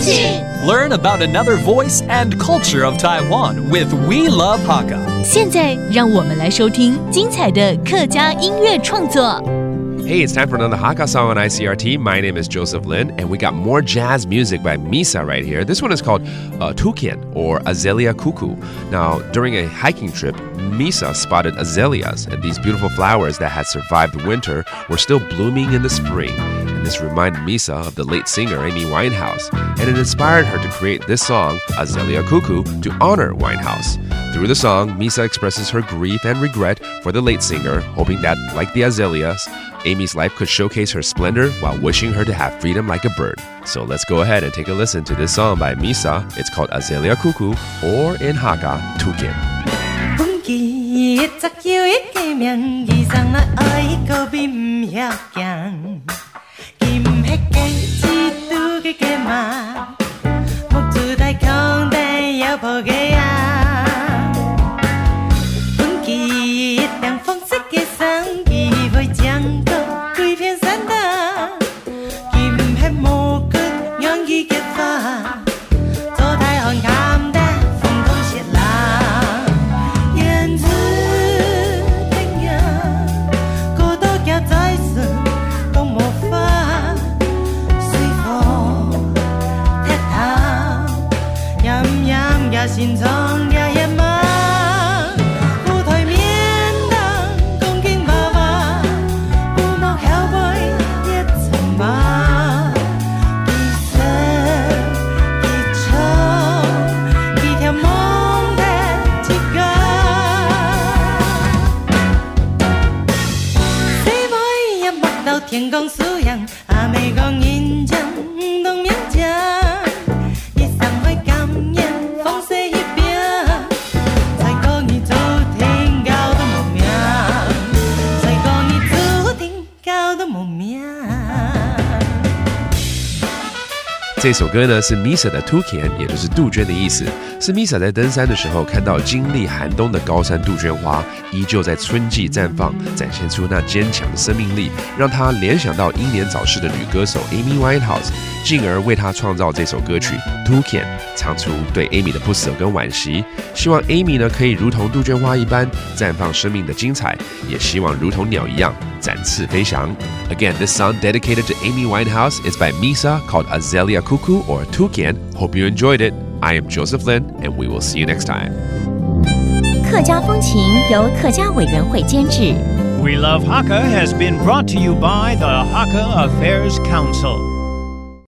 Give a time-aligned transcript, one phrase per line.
[0.00, 5.24] 庆 Learn about another voice and culture of Taiwan with We Love Hakka.
[5.24, 9.42] 现在让我们来收听精彩的客家音乐创作。
[10.06, 11.98] Hey, it's time for another Hakka song on ICRT.
[11.98, 15.64] My name is Joseph Lin, and we got more jazz music by Misa right here.
[15.64, 16.22] This one is called
[16.60, 18.56] uh, Toucan or Azalea Cuckoo.
[18.90, 24.16] Now, during a hiking trip, Misa spotted azaleas, and these beautiful flowers that had survived
[24.26, 26.55] winter were still blooming in the spring.
[26.87, 31.05] This reminded Misa of the late singer Amy Winehouse, and it inspired her to create
[31.05, 33.97] this song, Azalea Cuckoo, to honor Winehouse.
[34.33, 38.37] Through the song, Misa expresses her grief and regret for the late singer, hoping that,
[38.55, 39.49] like the azaleas,
[39.83, 43.41] Amy's life could showcase her splendor while wishing her to have freedom like a bird.
[43.65, 46.23] So let's go ahead and take a listen to this song by Misa.
[46.37, 49.35] It's called Azalea Cuckoo, or in Hakka, Toucan.
[115.47, 117.96] 天公素养，阿妹讲人家。
[134.19, 137.05] 这首歌呢是 Misa 的 Toucan，也就是杜鹃的意思。
[137.39, 148.09] 是 Misa 在登山的时候看到经历寒冬的高山杜鹃花依旧在春季绽放，展现出那坚强的生命力，让她联想到英年早逝的女歌手 Amy Winehouse，
[148.46, 150.14] 进而为她创造这首歌曲
[150.46, 150.84] Toucan，
[151.16, 153.24] 唱出对 Amy 的不舍跟惋惜。
[153.54, 157.16] 希望 Amy 呢可以如同杜鹃花一般绽放生命的精彩，
[157.48, 159.88] 也希望如同鸟一样展翅飞翔。
[160.30, 165.16] Again, this song dedicated to Amy Winehouse is by Misa called Azalea Cuckoo or Toucan.
[165.36, 166.12] Hope you enjoyed it.
[166.40, 168.50] I am Joseph Lin, and we will see you next time.
[169.88, 172.54] 客家风情由客家委员会监制。
[173.02, 177.55] We Love Hakka has been brought to you by the Hakka Affairs Council.